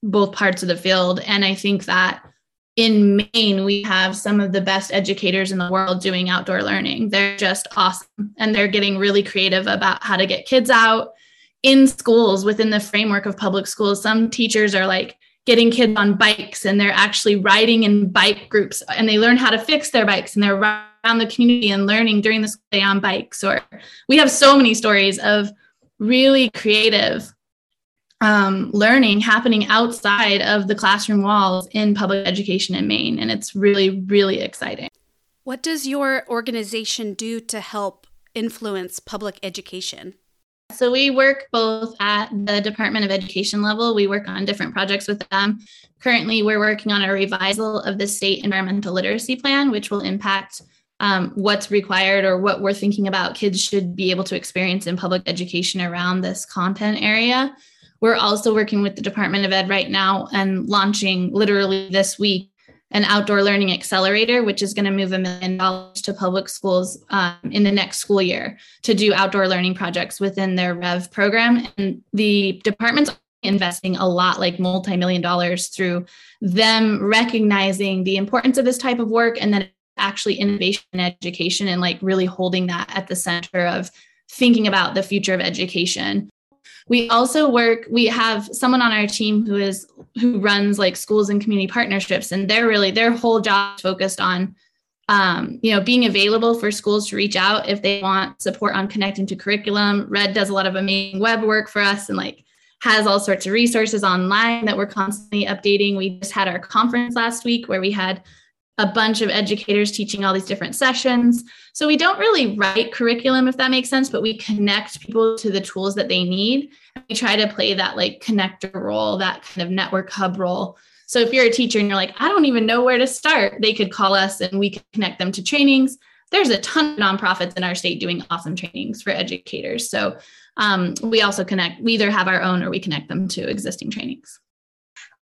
both 0.02 0.32
parts 0.32 0.62
of 0.62 0.68
the 0.68 0.76
field. 0.76 1.20
And 1.20 1.44
I 1.44 1.54
think 1.54 1.84
that 1.86 2.22
in 2.76 3.16
Maine, 3.16 3.64
we 3.64 3.82
have 3.82 4.16
some 4.16 4.40
of 4.40 4.52
the 4.52 4.60
best 4.60 4.92
educators 4.92 5.52
in 5.52 5.58
the 5.58 5.70
world 5.70 6.00
doing 6.00 6.28
outdoor 6.28 6.62
learning. 6.62 7.10
They're 7.10 7.36
just 7.36 7.68
awesome. 7.76 8.34
And 8.36 8.54
they're 8.54 8.68
getting 8.68 8.98
really 8.98 9.22
creative 9.22 9.66
about 9.66 10.02
how 10.02 10.16
to 10.16 10.26
get 10.26 10.46
kids 10.46 10.70
out 10.70 11.12
in 11.62 11.86
schools 11.86 12.44
within 12.44 12.70
the 12.70 12.80
framework 12.80 13.26
of 13.26 13.36
public 13.36 13.66
schools. 13.66 14.02
Some 14.02 14.28
teachers 14.28 14.74
are 14.74 14.86
like, 14.86 15.16
getting 15.46 15.70
kids 15.70 15.94
on 15.96 16.14
bikes 16.14 16.64
and 16.64 16.80
they're 16.80 16.92
actually 16.92 17.36
riding 17.36 17.82
in 17.82 18.10
bike 18.10 18.48
groups 18.48 18.82
and 18.88 19.08
they 19.08 19.18
learn 19.18 19.36
how 19.36 19.50
to 19.50 19.58
fix 19.58 19.90
their 19.90 20.06
bikes 20.06 20.34
and 20.34 20.42
they're 20.42 20.56
around 20.56 21.18
the 21.18 21.26
community 21.26 21.70
and 21.70 21.86
learning 21.86 22.20
during 22.20 22.40
the 22.40 22.54
day 22.72 22.82
on 22.82 23.00
bikes 23.00 23.44
or 23.44 23.60
we 24.08 24.16
have 24.16 24.30
so 24.30 24.56
many 24.56 24.72
stories 24.74 25.18
of 25.18 25.50
really 25.98 26.50
creative 26.50 27.32
um, 28.20 28.70
learning 28.72 29.20
happening 29.20 29.66
outside 29.66 30.40
of 30.40 30.66
the 30.66 30.74
classroom 30.74 31.22
walls 31.22 31.68
in 31.72 31.94
public 31.94 32.26
education 32.26 32.74
in 32.74 32.88
maine 32.88 33.18
and 33.18 33.30
it's 33.30 33.54
really 33.54 34.00
really 34.06 34.40
exciting. 34.40 34.88
What 35.42 35.62
does 35.62 35.86
your 35.86 36.26
organization 36.26 37.12
do 37.12 37.38
to 37.40 37.60
help 37.60 38.06
influence 38.34 38.98
public 38.98 39.38
education 39.42 40.14
so 40.74 40.90
we 40.90 41.10
work 41.10 41.46
both 41.52 41.94
at 42.00 42.28
the 42.30 42.60
Department 42.60 43.04
of 43.04 43.10
Education 43.10 43.62
level. 43.62 43.94
We 43.94 44.06
work 44.06 44.28
on 44.28 44.44
different 44.44 44.72
projects 44.72 45.08
with 45.08 45.26
them. 45.30 45.58
Currently, 46.00 46.42
we're 46.42 46.58
working 46.58 46.92
on 46.92 47.02
a 47.02 47.12
revisal 47.12 47.80
of 47.80 47.98
the 47.98 48.06
state 48.06 48.44
environmental 48.44 48.92
literacy 48.92 49.36
plan, 49.36 49.70
which 49.70 49.90
will 49.90 50.00
impact 50.00 50.62
um, 51.00 51.32
what's 51.34 51.70
required 51.70 52.24
or 52.24 52.38
what 52.38 52.60
we're 52.60 52.72
thinking 52.72 53.08
about 53.08 53.34
kids 53.34 53.60
should 53.60 53.96
be 53.96 54.10
able 54.10 54.24
to 54.24 54.36
experience 54.36 54.86
in 54.86 54.96
public 54.96 55.22
education 55.26 55.80
around 55.80 56.20
this 56.20 56.44
content 56.44 56.98
area. 57.00 57.54
We're 58.00 58.16
also 58.16 58.54
working 58.54 58.82
with 58.82 58.96
the 58.96 59.02
Department 59.02 59.46
of 59.46 59.52
Ed 59.52 59.68
right 59.68 59.90
now 59.90 60.28
and 60.32 60.68
launching 60.68 61.32
literally 61.32 61.88
this 61.90 62.18
week 62.18 62.50
an 62.94 63.04
outdoor 63.04 63.42
learning 63.42 63.72
accelerator, 63.72 64.44
which 64.44 64.62
is 64.62 64.72
going 64.72 64.84
to 64.84 64.90
move 64.90 65.12
a 65.12 65.18
million 65.18 65.58
dollars 65.58 66.00
to 66.00 66.14
public 66.14 66.48
schools 66.48 67.04
um, 67.10 67.36
in 67.50 67.64
the 67.64 67.72
next 67.72 67.98
school 67.98 68.22
year 68.22 68.56
to 68.82 68.94
do 68.94 69.12
outdoor 69.12 69.48
learning 69.48 69.74
projects 69.74 70.20
within 70.20 70.54
their 70.54 70.74
REV 70.74 71.10
program. 71.10 71.66
And 71.76 72.02
the 72.12 72.60
department's 72.62 73.10
investing 73.42 73.96
a 73.96 74.08
lot, 74.08 74.38
like 74.38 74.60
multi 74.60 74.96
million 74.96 75.20
dollars, 75.20 75.68
through 75.68 76.06
them 76.40 77.04
recognizing 77.04 78.04
the 78.04 78.16
importance 78.16 78.58
of 78.58 78.64
this 78.64 78.78
type 78.78 79.00
of 79.00 79.10
work 79.10 79.36
and 79.40 79.52
then 79.52 79.68
actually 79.96 80.36
innovation 80.36 80.84
and 80.92 81.00
education 81.02 81.68
and 81.68 81.80
like 81.80 81.98
really 82.00 82.26
holding 82.26 82.68
that 82.68 82.90
at 82.94 83.08
the 83.08 83.16
center 83.16 83.66
of 83.66 83.90
thinking 84.30 84.66
about 84.66 84.94
the 84.94 85.02
future 85.02 85.34
of 85.34 85.40
education 85.40 86.30
we 86.86 87.08
also 87.08 87.48
work, 87.48 87.86
we 87.90 88.06
have 88.06 88.48
someone 88.52 88.82
on 88.82 88.92
our 88.92 89.06
team 89.06 89.46
who 89.46 89.56
is 89.56 89.86
who 90.20 90.38
runs 90.38 90.78
like 90.78 90.96
schools 90.96 91.28
and 91.28 91.40
community 91.40 91.66
partnerships, 91.66 92.30
and 92.30 92.48
they're 92.48 92.66
really 92.66 92.90
their 92.90 93.10
whole 93.10 93.40
job 93.40 93.80
focused 93.80 94.20
on 94.20 94.54
um, 95.08 95.58
you 95.62 95.70
know, 95.70 95.80
being 95.80 96.06
available 96.06 96.58
for 96.58 96.70
schools 96.70 97.08
to 97.08 97.16
reach 97.16 97.36
out 97.36 97.68
if 97.68 97.82
they 97.82 98.00
want 98.00 98.40
support 98.40 98.74
on 98.74 98.88
connecting 98.88 99.26
to 99.26 99.36
curriculum. 99.36 100.06
Red 100.08 100.32
does 100.32 100.48
a 100.48 100.54
lot 100.54 100.66
of 100.66 100.76
amazing 100.76 101.20
web 101.20 101.42
work 101.42 101.68
for 101.68 101.82
us 101.82 102.08
and 102.08 102.16
like 102.16 102.44
has 102.80 103.06
all 103.06 103.20
sorts 103.20 103.46
of 103.46 103.52
resources 103.52 104.02
online 104.02 104.64
that 104.64 104.76
we're 104.76 104.86
constantly 104.86 105.46
updating. 105.46 105.96
We 105.96 106.18
just 106.20 106.32
had 106.32 106.48
our 106.48 106.58
conference 106.58 107.14
last 107.14 107.44
week 107.44 107.68
where 107.68 107.80
we 107.80 107.90
had 107.90 108.22
a 108.78 108.86
bunch 108.86 109.22
of 109.22 109.30
educators 109.30 109.92
teaching 109.92 110.24
all 110.24 110.34
these 110.34 110.44
different 110.44 110.74
sessions. 110.74 111.44
So 111.72 111.86
we 111.86 111.96
don't 111.96 112.18
really 112.18 112.56
write 112.56 112.92
curriculum, 112.92 113.46
if 113.46 113.56
that 113.56 113.70
makes 113.70 113.88
sense, 113.88 114.10
but 114.10 114.22
we 114.22 114.36
connect 114.36 115.00
people 115.00 115.36
to 115.38 115.50
the 115.50 115.60
tools 115.60 115.94
that 115.94 116.08
they 116.08 116.24
need. 116.24 116.70
We 117.08 117.14
try 117.14 117.36
to 117.36 117.46
play 117.46 117.74
that 117.74 117.96
like 117.96 118.20
connector 118.20 118.74
role, 118.74 119.16
that 119.18 119.42
kind 119.42 119.66
of 119.66 119.70
network 119.70 120.10
hub 120.10 120.38
role. 120.38 120.76
So 121.06 121.20
if 121.20 121.32
you're 121.32 121.44
a 121.44 121.52
teacher 121.52 121.78
and 121.78 121.86
you're 121.86 121.96
like, 121.96 122.14
I 122.18 122.28
don't 122.28 122.46
even 122.46 122.66
know 122.66 122.82
where 122.82 122.98
to 122.98 123.06
start, 123.06 123.60
they 123.60 123.74
could 123.74 123.92
call 123.92 124.14
us 124.14 124.40
and 124.40 124.58
we 124.58 124.70
could 124.70 124.84
connect 124.92 125.18
them 125.18 125.30
to 125.32 125.44
trainings. 125.44 125.96
There's 126.32 126.50
a 126.50 126.58
ton 126.58 126.94
of 126.94 126.98
nonprofits 126.98 127.56
in 127.56 127.62
our 127.62 127.76
state 127.76 128.00
doing 128.00 128.24
awesome 128.30 128.56
trainings 128.56 129.02
for 129.02 129.10
educators. 129.10 129.88
So 129.88 130.18
um, 130.56 130.94
we 131.02 131.22
also 131.22 131.44
connect, 131.44 131.80
we 131.80 131.92
either 131.92 132.10
have 132.10 132.26
our 132.26 132.40
own 132.40 132.62
or 132.62 132.70
we 132.70 132.80
connect 132.80 133.08
them 133.08 133.28
to 133.28 133.48
existing 133.48 133.90
trainings. 133.90 134.40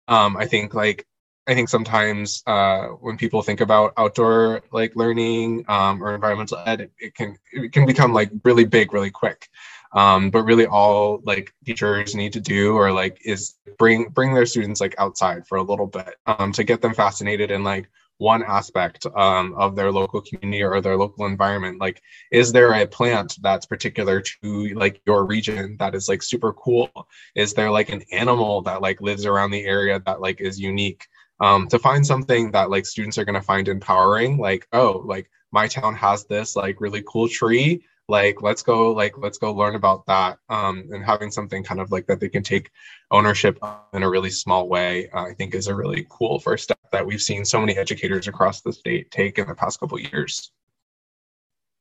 Um, 0.08 0.38
I 0.38 0.46
think 0.46 0.74
like 0.74 1.05
I 1.51 1.55
think 1.55 1.67
sometimes 1.70 2.43
uh, 2.48 2.88
when 3.03 3.17
people 3.17 3.41
think 3.41 3.60
about 3.60 3.93
outdoor 3.98 4.62
like 4.72 4.96
learning 4.96 5.65
um, 5.67 6.01
or 6.01 6.15
environmental 6.15 6.58
ed, 6.65 6.81
it, 6.81 6.91
it, 6.98 7.15
can 7.15 7.38
it 7.51 7.74
can 7.74 7.86
become 7.86 8.13
like 8.13 8.31
really 8.46 8.63
big 8.65 8.93
really 8.93 9.12
quick. 9.12 9.50
um, 9.93 10.29
but 10.29 10.43
really 10.43 10.65
all 10.65 11.22
like 11.25 11.53
teachers 11.65 12.15
need 12.15 12.34
to 12.34 12.39
do 12.39 12.75
or 12.75 12.91
like 12.91 13.20
is 13.25 13.55
bring 13.77 14.10
bring 14.10 14.34
their 14.34 14.46
students 14.46 14.79
like 14.79 14.96
outside 14.98 15.46
for 15.48 15.58
a 15.58 15.63
little 15.63 15.88
bit 15.88 16.15
um, 16.25 16.51
to 16.53 16.63
get 16.63 16.81
them 16.81 16.93
fascinated 16.93 17.51
in 17.51 17.63
like 17.63 17.89
one 18.17 18.43
aspect 18.43 19.05
um, 19.15 19.53
of 19.55 19.75
their 19.75 19.91
local 19.91 20.22
community 20.22 20.63
or 20.63 20.79
their 20.79 20.96
local 20.96 21.25
environment. 21.25 21.81
Like 21.81 22.01
is 22.31 22.51
there 22.51 22.72
a 22.74 22.86
plant 22.86 23.38
that's 23.41 23.65
particular 23.65 24.22
to 24.22 24.74
like 24.75 25.01
your 25.05 25.25
region 25.25 25.75
that 25.79 25.96
is 25.96 26.08
like 26.08 26.24
super 26.24 26.53
cool? 26.53 26.89
Is 27.36 27.53
there 27.53 27.72
like 27.72 27.89
an 27.89 28.03
animal 28.12 28.62
that 28.62 28.81
like 28.81 29.01
lives 29.01 29.25
around 29.25 29.51
the 29.51 29.65
area 29.65 30.00
that 30.05 30.22
like 30.22 30.39
is 30.39 30.60
unique 30.60 31.08
um, 31.41 31.67
to 31.67 31.79
find 31.79 32.05
something 32.05 32.51
that 32.51 32.69
like 32.69 32.86
students 32.86 33.17
are 33.17 33.25
going 33.25 33.36
to 33.36 33.41
find 33.41 33.67
empowering 33.67 34.38
like 34.38 34.67
oh 34.71 35.01
like 35.05 35.29
my 35.51 35.67
town 35.67 35.95
has 35.95 36.25
this 36.25 36.55
like 36.55 36.79
really 36.79 37.03
cool 37.05 37.27
tree 37.27 37.83
like 38.07 38.41
let's 38.41 38.62
go 38.62 38.91
like 38.91 39.17
let's 39.17 39.38
go 39.38 39.53
learn 39.53 39.75
about 39.75 40.05
that 40.05 40.38
um, 40.50 40.88
and 40.91 41.03
having 41.03 41.31
something 41.31 41.63
kind 41.63 41.81
of 41.81 41.91
like 41.91 42.05
that 42.07 42.19
they 42.19 42.29
can 42.29 42.43
take 42.43 42.69
ownership 43.10 43.60
in 43.93 44.03
a 44.03 44.10
really 44.10 44.29
small 44.29 44.69
way 44.69 45.10
uh, 45.10 45.24
i 45.24 45.33
think 45.33 45.53
is 45.53 45.67
a 45.67 45.75
really 45.75 46.05
cool 46.10 46.39
first 46.39 46.63
step 46.63 46.79
that 46.91 47.05
we've 47.05 47.21
seen 47.21 47.43
so 47.43 47.60
many 47.60 47.77
educators 47.77 48.27
across 48.27 48.62
the 48.62 48.71
state 48.71 49.10
take 49.12 49.38
in 49.38 49.48
the 49.48 49.55
past 49.55 49.79
couple 49.79 50.00
years. 50.00 50.51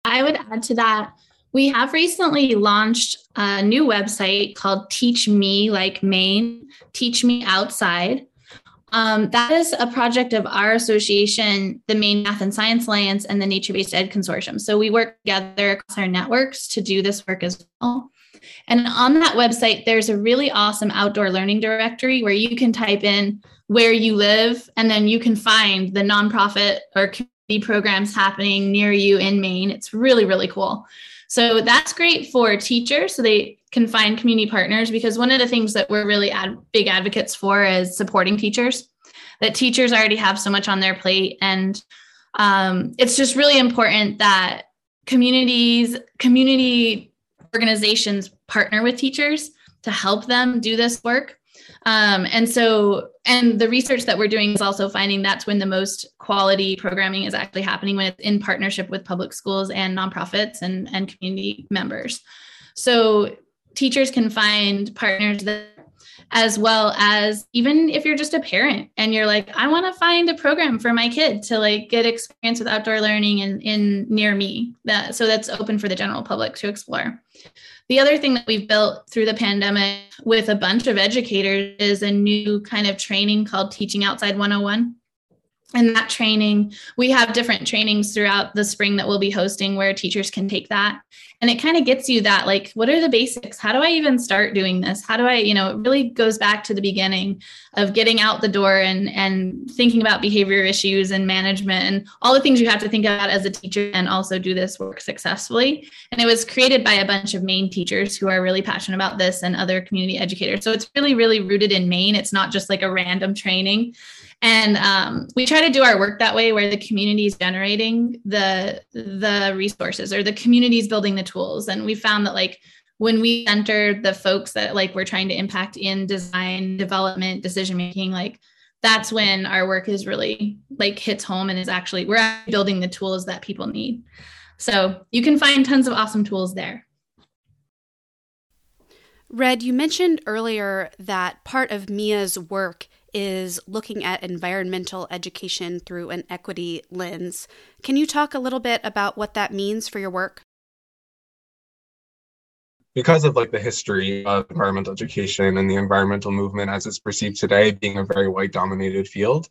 I 0.05 0.23
would 0.23 0.37
add 0.37 0.63
to 0.65 0.75
that 0.77 1.13
we 1.53 1.69
have 1.69 1.93
recently 1.93 2.55
launched 2.55 3.29
a 3.37 3.63
new 3.63 3.85
website 3.85 4.55
called 4.55 4.89
teach 4.91 5.29
me 5.29 5.71
like 5.71 6.03
maine 6.03 6.69
teach 6.93 7.25
me 7.25 7.45
outside 7.45 8.27
um, 8.93 9.31
that 9.31 9.53
is 9.53 9.75
a 9.79 9.87
project 9.87 10.33
of 10.33 10.47
our 10.47 10.73
association, 10.73 11.83
the 11.87 11.95
Maine 11.95 12.23
Math 12.23 12.41
and 12.41 12.53
Science 12.53 12.87
Alliance, 12.87 13.25
and 13.25 13.41
the 13.41 13.47
Nature 13.47 13.73
Based 13.73 13.95
Ed 13.95 14.11
Consortium. 14.11 14.61
So 14.61 14.79
we 14.79 14.91
work 14.91 15.19
together 15.25 15.73
across 15.73 15.99
our 15.99 16.09
networks 16.09 16.69
to 16.69 16.81
do 16.81 17.03
this 17.03 17.27
work 17.27 17.43
as 17.43 17.67
well. 17.81 18.11
And 18.69 18.87
on 18.87 19.15
that 19.15 19.37
website, 19.37 19.85
there's 19.85 20.09
a 20.09 20.17
really 20.17 20.51
awesome 20.51 20.91
outdoor 20.91 21.31
learning 21.31 21.61
directory 21.61 22.23
where 22.23 22.33
you 22.33 22.57
can 22.57 22.73
type 22.73 23.05
in 23.05 23.43
where 23.67 23.93
you 23.93 24.17
live, 24.17 24.69
and 24.77 24.91
then 24.91 25.07
you 25.07 25.21
can 25.21 25.37
find 25.37 25.95
the 25.95 26.01
nonprofit 26.01 26.81
or 26.97 27.07
community 27.07 27.65
programs 27.65 28.13
happening 28.15 28.73
near 28.73 28.91
you 28.91 29.17
in 29.19 29.41
Maine. 29.41 29.71
It's 29.71 29.95
really, 29.95 30.25
really 30.25 30.49
cool. 30.49 30.85
So 31.31 31.61
that's 31.61 31.93
great 31.93 32.33
for 32.33 32.57
teachers. 32.57 33.15
So 33.15 33.23
they 33.23 33.57
can 33.71 33.87
find 33.87 34.19
community 34.19 34.51
partners 34.51 34.91
because 34.91 35.17
one 35.17 35.31
of 35.31 35.39
the 35.39 35.47
things 35.47 35.73
that 35.75 35.89
we're 35.89 36.05
really 36.05 36.33
ad- 36.33 36.59
big 36.73 36.89
advocates 36.89 37.37
for 37.37 37.65
is 37.65 37.97
supporting 37.97 38.37
teachers 38.37 38.89
that 39.41 39.55
teachers 39.55 39.93
already 39.93 40.17
have 40.17 40.41
so 40.41 40.51
much 40.51 40.69
on 40.69 40.81
their 40.81 40.95
plate 40.97 41.39
and 41.41 41.83
um, 42.35 42.93
it's 42.99 43.17
just 43.17 43.37
really 43.37 43.59
important 43.59 44.19
that 44.19 44.63
communities 45.07 45.97
community 46.19 47.13
organizations 47.55 48.31
partner 48.49 48.83
with 48.83 48.97
teachers 48.97 49.51
to 49.83 49.91
help 49.91 50.27
them 50.27 50.61
do 50.61 50.77
this 50.77 51.03
work. 51.03 51.39
Um, 51.87 52.27
and 52.31 52.49
so 52.49 53.09
and 53.25 53.59
the 53.59 53.69
research 53.69 54.05
that 54.05 54.19
we're 54.19 54.29
doing 54.29 54.53
is 54.53 54.61
also 54.61 54.89
finding 54.89 55.23
that's 55.23 55.47
when 55.47 55.59
the 55.59 55.67
most 55.67 56.07
quality 56.19 56.77
programming 56.77 57.25
is 57.25 57.35
actually 57.35 57.63
happening 57.63 57.97
when 57.97 58.09
it's 58.09 58.21
in 58.21 58.41
partnership 58.41 58.89
with 58.89 59.05
public 59.05 59.33
schools 59.33 59.71
and 59.71 59.97
nonprofits 59.97 60.63
and, 60.63 60.89
and 60.93 61.17
community 61.17 61.67
members. 61.71 62.21
So 62.75 63.37
teachers 63.75 64.11
can 64.11 64.31
find 64.31 64.95
partners 64.95 65.45
that 65.45 65.67
as 66.33 66.59
well 66.59 66.93
as 66.97 67.47
even 67.53 67.89
if 67.89 68.05
you're 68.05 68.17
just 68.17 68.35
a 68.35 68.41
parent 68.41 68.91
and 68.97 69.13
you're 69.13 69.27
like 69.27 69.55
i 69.57 69.67
want 69.67 69.85
to 69.85 69.99
find 69.99 70.29
a 70.29 70.35
program 70.35 70.79
for 70.79 70.93
my 70.93 71.09
kid 71.09 71.43
to 71.43 71.59
like 71.59 71.89
get 71.89 72.07
experience 72.07 72.59
with 72.59 72.69
outdoor 72.69 73.01
learning 73.01 73.39
in, 73.41 73.61
in 73.61 74.07
near 74.09 74.35
me 74.35 74.75
that 74.85 75.15
so 75.15 75.27
that's 75.27 75.49
open 75.49 75.79
for 75.79 75.89
the 75.89 75.95
general 75.95 76.23
public 76.23 76.55
to 76.55 76.69
explore 76.69 77.21
the 77.91 77.99
other 77.99 78.17
thing 78.17 78.35
that 78.35 78.47
we've 78.47 78.69
built 78.69 79.11
through 79.11 79.27
the 79.27 79.35
pandemic 79.35 80.05
with 80.23 80.49
a 80.49 80.55
bunch 80.55 80.87
of 80.87 80.97
educators 80.97 81.75
is 81.81 82.03
a 82.03 82.11
new 82.11 82.61
kind 82.61 82.87
of 82.87 82.97
training 82.97 83.45
called 83.45 83.73
teaching 83.73 84.05
outside 84.05 84.39
101 84.39 84.95
and 85.75 85.95
that 85.95 86.09
training 86.11 86.73
we 86.97 87.11
have 87.11 87.33
different 87.33 87.67
trainings 87.67 88.13
throughout 88.13 88.55
the 88.55 88.65
spring 88.65 88.97
that 88.97 89.07
we'll 89.07 89.19
be 89.19 89.31
hosting 89.31 89.77
where 89.77 89.95
teachers 89.95 90.31
can 90.31 90.49
take 90.49 90.69
that. 90.69 91.01
And 91.43 91.51
it 91.51 91.63
kind 91.63 91.79
of 91.79 91.87
gets 91.87 92.07
you 92.07 92.21
that 92.23 92.47
like 92.47 92.73
what 92.75 92.91
are 92.91 93.01
the 93.01 93.09
basics? 93.09 93.59
How 93.59 93.73
do 93.73 93.79
i 93.79 93.89
even 93.91 94.19
start 94.19 94.55
doing 94.55 94.81
this? 94.81 95.05
How 95.05 95.17
do 95.17 95.25
i 95.25 95.35
you 95.37 95.55
know 95.55 95.71
it 95.71 95.77
really 95.77 96.11
goes 96.11 96.39
back 96.39 96.65
to 96.65 96.75
the 96.75 96.81
beginning 96.81 97.43
of 97.75 97.95
getting 97.95 98.21
out 98.21 98.41
the 98.41 98.49
door 98.49 98.81
and 98.81 99.09
and 99.11 99.71
thinking 99.71 100.01
about 100.01 100.21
behavior 100.21 100.63
issues 100.63 101.11
and 101.11 101.27
management 101.27 101.85
and 101.85 102.09
all 102.21 102.35
the 102.35 102.41
things 102.41 102.61
you 102.61 102.69
have 102.69 102.83
to 102.83 102.89
think 102.89 103.05
about 103.05 103.31
as 103.31 103.45
a 103.45 103.51
teacher 103.51 103.91
and 103.95 104.09
also 104.09 104.39
do 104.39 104.55
this 104.55 104.79
work 104.79 105.01
successfully. 105.01 105.89
And 106.13 106.21
it 106.21 106.27
was 106.27 106.45
created 106.45 106.85
by 106.85 106.95
a 106.95 107.07
bunch 107.07 107.35
of 107.35 107.43
maine 107.43 107.71
teachers 107.71 108.17
who 108.17 108.29
are 108.29 108.43
really 108.43 108.63
passionate 108.63 108.97
about 108.97 109.19
this 109.19 109.43
and 109.43 109.57
other 109.57 109.81
community 109.81 110.19
educators. 110.19 110.65
So 110.65 110.73
it's 110.73 110.91
really 110.97 111.15
really 111.15 111.41
rooted 111.41 111.73
in 111.73 111.89
maine. 111.89 112.17
It's 112.17 112.33
not 112.33 112.51
just 112.51 112.69
like 112.69 112.83
a 112.83 112.93
random 112.93 113.35
training 113.35 113.95
and 114.43 114.77
um, 114.79 115.29
we 115.37 115.45
try 115.45 115.61
to 115.61 115.73
do 115.73 115.83
our 115.83 115.99
work 115.99 116.19
that 116.19 116.35
way 116.35 116.53
where 116.53 116.71
the 116.71 116.77
community 116.77 117.27
is 117.27 117.37
generating 117.37 118.21
the 118.25 118.83
the 118.93 119.53
resources 119.55 120.13
or 120.13 120.23
the 120.23 120.33
community 120.33 120.79
is 120.79 120.89
building 120.89 121.15
the 121.15 121.23
tools. 121.23 121.69
And 121.69 121.85
we 121.85 121.95
found 121.95 122.27
that 122.27 122.35
like 122.35 122.59
when 122.97 123.21
we 123.21 123.47
enter 123.47 124.01
the 124.01 124.15
folks 124.15 124.53
that 124.53 124.75
like 124.75 124.95
we're 124.95 125.05
trying 125.05 125.29
to 125.29 125.35
impact 125.35 125.77
in 125.77 126.07
design 126.07 126.79
development 126.79 127.43
decision 127.43 127.77
making 127.77 128.13
like 128.13 128.41
that's 128.83 129.13
when 129.13 129.45
our 129.45 129.67
work 129.69 129.91
is 129.91 130.07
really 130.07 130.59
like 130.79 130.99
hits 130.99 131.23
home 131.23 131.51
and 131.51 131.59
is 131.59 131.69
actually 131.69 132.07
we're 132.07 132.17
actually 132.17 132.51
building 132.51 132.81
the 132.81 132.89
tools 132.89 133.27
that 133.27 133.43
people 133.43 133.67
need. 133.67 134.03
So 134.57 135.05
you 135.11 135.23
can 135.23 135.39
find 135.39 135.67
tons 135.67 135.87
of 135.87 135.93
awesome 135.93 136.25
tools 136.25 136.55
there. 136.55 136.87
Red 139.29 139.63
you 139.63 139.75
mentioned 139.75 140.23
earlier 140.27 140.91
that 140.99 141.45
part 141.45 141.71
of 141.71 141.87
MEEA's 141.87 142.39
work 142.39 142.89
is 143.13 143.61
looking 143.67 144.05
at 144.05 144.23
environmental 144.23 145.07
education 145.11 145.81
through 145.81 146.11
an 146.11 146.25
equity 146.31 146.83
lens. 146.91 147.49
Can 147.83 147.97
you 147.97 148.07
talk 148.07 148.35
a 148.35 148.39
little 148.39 148.61
bit 148.61 148.81
about 148.85 149.17
what 149.17 149.35
that 149.35 149.53
means 149.53 149.89
for 149.89 149.99
your 149.99 150.11
work? 150.11 150.43
Because 152.95 153.25
of 153.25 153.37
like 153.37 153.53
the 153.53 153.61
history 153.61 154.25
of 154.27 154.47
environmental 154.51 154.93
education 154.93 155.59
and 155.59 155.71
the 155.71 155.77
environmental 155.77 156.33
movement 156.33 156.71
as 156.71 156.87
it's 156.87 156.99
perceived 156.99 157.39
today 157.39 157.71
being 157.71 157.99
a 157.99 158.05
very 158.05 158.29
white 158.29 158.53
dominated 158.53 159.07
field, 159.07 159.49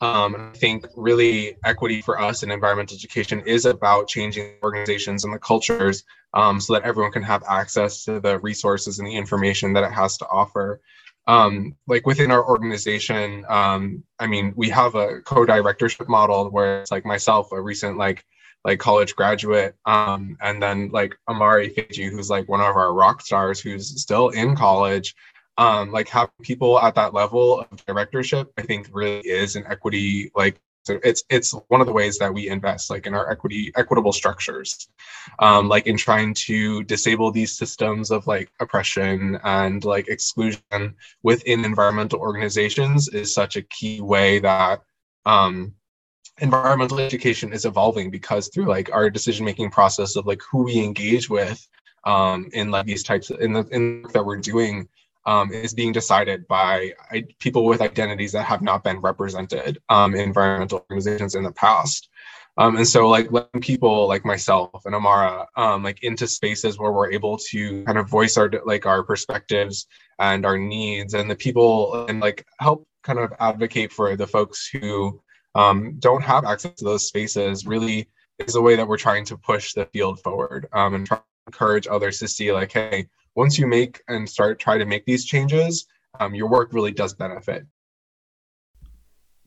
um, 0.00 0.52
I 0.54 0.56
think 0.56 0.86
really 0.96 1.56
equity 1.64 2.00
for 2.00 2.18
us 2.18 2.42
in 2.42 2.50
environmental 2.50 2.96
education 2.96 3.40
is 3.40 3.66
about 3.66 4.08
changing 4.08 4.54
organizations 4.62 5.24
and 5.24 5.34
the 5.34 5.38
cultures 5.38 6.04
um, 6.32 6.58
so 6.58 6.72
that 6.72 6.84
everyone 6.84 7.12
can 7.12 7.22
have 7.22 7.42
access 7.48 8.04
to 8.06 8.18
the 8.18 8.38
resources 8.38 8.98
and 8.98 9.06
the 9.06 9.14
information 9.14 9.74
that 9.74 9.84
it 9.84 9.92
has 9.92 10.16
to 10.18 10.26
offer 10.28 10.80
um, 11.30 11.76
like 11.86 12.06
within 12.08 12.32
our 12.32 12.44
organization, 12.44 13.44
um, 13.48 14.02
I 14.18 14.26
mean, 14.26 14.52
we 14.56 14.68
have 14.70 14.96
a 14.96 15.20
co-directorship 15.20 16.08
model 16.08 16.50
where 16.50 16.80
it's 16.80 16.90
like 16.90 17.04
myself, 17.04 17.52
a 17.52 17.60
recent 17.60 17.96
like 17.96 18.24
like 18.64 18.80
college 18.80 19.14
graduate, 19.14 19.76
um, 19.86 20.36
and 20.42 20.60
then 20.60 20.90
like 20.92 21.14
Amari 21.28 21.68
Fiji, 21.68 22.06
who's 22.06 22.30
like 22.30 22.48
one 22.48 22.60
of 22.60 22.74
our 22.76 22.92
rock 22.92 23.22
stars, 23.22 23.60
who's 23.60 24.02
still 24.02 24.30
in 24.30 24.56
college. 24.56 25.14
Um, 25.56 25.92
like 25.92 26.08
having 26.08 26.32
people 26.42 26.80
at 26.80 26.96
that 26.96 27.14
level 27.14 27.60
of 27.60 27.86
directorship, 27.86 28.50
I 28.58 28.62
think 28.62 28.88
really 28.92 29.20
is 29.20 29.54
an 29.54 29.64
equity 29.68 30.32
like 30.34 30.60
so 30.82 30.98
it's 31.04 31.24
it's 31.30 31.52
one 31.68 31.80
of 31.80 31.86
the 31.86 31.92
ways 31.92 32.18
that 32.18 32.32
we 32.32 32.48
invest 32.48 32.90
like 32.90 33.06
in 33.06 33.14
our 33.14 33.30
equity 33.30 33.72
equitable 33.76 34.12
structures 34.12 34.88
um, 35.38 35.68
like 35.68 35.86
in 35.86 35.96
trying 35.96 36.32
to 36.34 36.82
disable 36.84 37.30
these 37.30 37.56
systems 37.56 38.10
of 38.10 38.26
like 38.26 38.50
oppression 38.60 39.38
and 39.44 39.84
like 39.84 40.08
exclusion 40.08 40.94
within 41.22 41.64
environmental 41.64 42.18
organizations 42.18 43.08
is 43.08 43.34
such 43.34 43.56
a 43.56 43.62
key 43.62 44.00
way 44.00 44.38
that 44.38 44.82
um, 45.26 45.74
environmental 46.40 46.98
education 46.98 47.52
is 47.52 47.64
evolving 47.64 48.10
because 48.10 48.48
through 48.48 48.66
like 48.66 48.90
our 48.92 49.10
decision 49.10 49.44
making 49.44 49.70
process 49.70 50.16
of 50.16 50.26
like 50.26 50.40
who 50.50 50.64
we 50.64 50.82
engage 50.82 51.28
with 51.28 51.66
um, 52.04 52.48
in 52.52 52.70
like 52.70 52.86
these 52.86 53.02
types 53.02 53.30
of, 53.30 53.40
in 53.40 53.52
the 53.52 53.66
in 53.70 54.04
that 54.14 54.24
we're 54.24 54.36
doing 54.36 54.88
um, 55.26 55.52
is 55.52 55.74
being 55.74 55.92
decided 55.92 56.46
by 56.48 56.92
I, 57.10 57.24
people 57.38 57.64
with 57.66 57.82
identities 57.82 58.32
that 58.32 58.44
have 58.44 58.62
not 58.62 58.84
been 58.84 58.98
represented 59.00 59.78
um, 59.88 60.14
in 60.14 60.20
environmental 60.20 60.84
organizations 60.90 61.34
in 61.34 61.44
the 61.44 61.52
past. 61.52 62.08
Um, 62.56 62.76
and 62.76 62.86
so 62.86 63.08
like 63.08 63.30
letting 63.30 63.60
people 63.60 64.08
like 64.08 64.24
myself 64.24 64.84
and 64.84 64.94
Amara 64.94 65.46
um, 65.56 65.82
like 65.82 66.02
into 66.02 66.26
spaces 66.26 66.78
where 66.78 66.92
we're 66.92 67.12
able 67.12 67.38
to 67.50 67.84
kind 67.84 67.96
of 67.96 68.08
voice 68.08 68.36
our 68.36 68.50
like 68.66 68.86
our 68.86 69.02
perspectives 69.02 69.86
and 70.18 70.44
our 70.44 70.58
needs 70.58 71.14
and 71.14 71.30
the 71.30 71.36
people 71.36 72.06
and 72.06 72.20
like 72.20 72.44
help 72.58 72.86
kind 73.02 73.18
of 73.18 73.32
advocate 73.40 73.92
for 73.92 74.16
the 74.16 74.26
folks 74.26 74.68
who 74.68 75.22
um, 75.54 75.96
don't 76.00 76.22
have 76.22 76.44
access 76.44 76.74
to 76.74 76.84
those 76.84 77.06
spaces 77.06 77.66
really 77.66 78.08
is 78.38 78.56
a 78.56 78.60
way 78.60 78.76
that 78.76 78.86
we're 78.86 78.96
trying 78.96 79.24
to 79.24 79.36
push 79.36 79.72
the 79.72 79.86
field 79.86 80.20
forward 80.20 80.68
um, 80.72 80.94
and 80.94 81.06
try 81.06 81.16
to 81.16 81.22
encourage 81.46 81.86
others 81.88 82.18
to 82.18 82.28
see 82.28 82.52
like 82.52 82.72
hey 82.72 83.06
once 83.40 83.58
you 83.58 83.66
make 83.66 84.02
and 84.06 84.28
start 84.28 84.58
try 84.58 84.76
to 84.76 84.84
make 84.84 85.06
these 85.06 85.24
changes, 85.24 85.86
um, 86.20 86.34
your 86.34 86.46
work 86.46 86.74
really 86.74 86.92
does 86.92 87.14
benefit. 87.14 87.64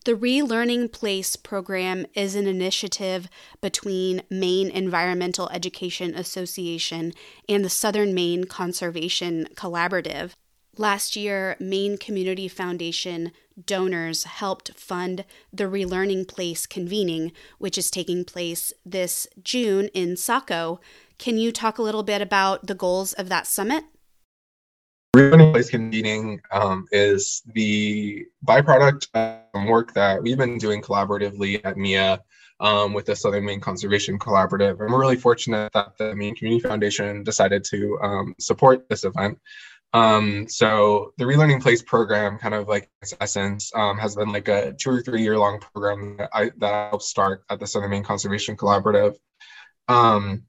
The 0.04 0.14
Relearning 0.14 0.90
Place 0.90 1.36
program 1.36 2.04
is 2.12 2.34
an 2.34 2.48
initiative 2.48 3.28
between 3.60 4.22
Maine 4.28 4.68
Environmental 4.68 5.48
Education 5.50 6.12
Association 6.12 7.12
and 7.48 7.64
the 7.64 7.70
Southern 7.70 8.12
Maine 8.14 8.46
Conservation 8.46 9.46
Collaborative. 9.54 10.32
Last 10.76 11.14
year, 11.14 11.56
Maine 11.60 11.96
Community 11.96 12.48
Foundation 12.48 13.30
donors 13.64 14.24
helped 14.24 14.74
fund 14.74 15.24
the 15.52 15.64
Relearning 15.64 16.26
Place 16.26 16.66
convening, 16.66 17.30
which 17.58 17.78
is 17.78 17.92
taking 17.92 18.24
place 18.24 18.72
this 18.84 19.28
June 19.40 19.88
in 19.94 20.16
Saco. 20.16 20.80
Can 21.16 21.38
you 21.38 21.52
talk 21.52 21.78
a 21.78 21.82
little 21.82 22.02
bit 22.02 22.20
about 22.20 22.66
the 22.66 22.74
goals 22.74 23.12
of 23.12 23.28
that 23.28 23.46
summit? 23.46 23.84
Relearning 25.14 25.52
Place 25.52 25.70
convening 25.70 26.40
um, 26.50 26.86
is 26.90 27.42
the 27.54 28.26
byproduct 28.44 29.06
of 29.14 29.68
work 29.68 29.94
that 29.94 30.20
we've 30.22 30.38
been 30.38 30.58
doing 30.58 30.82
collaboratively 30.82 31.60
at 31.64 31.76
MEEA 31.76 32.18
um, 32.58 32.92
with 32.92 33.06
the 33.06 33.14
Southern 33.14 33.44
Maine 33.44 33.60
Conservation 33.60 34.18
Collaborative. 34.18 34.80
And 34.80 34.92
we're 34.92 35.00
really 35.00 35.16
fortunate 35.16 35.72
that 35.72 35.96
the 35.98 36.16
Maine 36.16 36.34
Community 36.34 36.66
Foundation 36.66 37.22
decided 37.22 37.62
to 37.64 37.98
um, 38.02 38.34
support 38.40 38.88
this 38.88 39.04
event. 39.04 39.38
Um, 39.94 40.48
so 40.48 41.12
the 41.18 41.24
Relearning 41.24 41.62
Place 41.62 41.80
program, 41.80 42.36
kind 42.38 42.52
of 42.52 42.66
like 42.66 42.90
its 43.00 43.14
essence, 43.20 43.70
um, 43.76 43.96
has 43.96 44.16
been 44.16 44.32
like 44.32 44.48
a 44.48 44.72
two 44.72 44.90
or 44.90 45.00
three 45.00 45.22
year 45.22 45.38
long 45.38 45.60
program 45.60 46.16
that 46.16 46.30
I 46.32 46.50
that 46.58 46.74
I 46.74 46.88
helped 46.88 47.04
start 47.04 47.44
at 47.48 47.60
the 47.60 47.66
Southern 47.66 47.90
Maine 47.90 48.02
Conservation 48.02 48.56
Collaborative. 48.56 49.14
Um, 49.86 50.42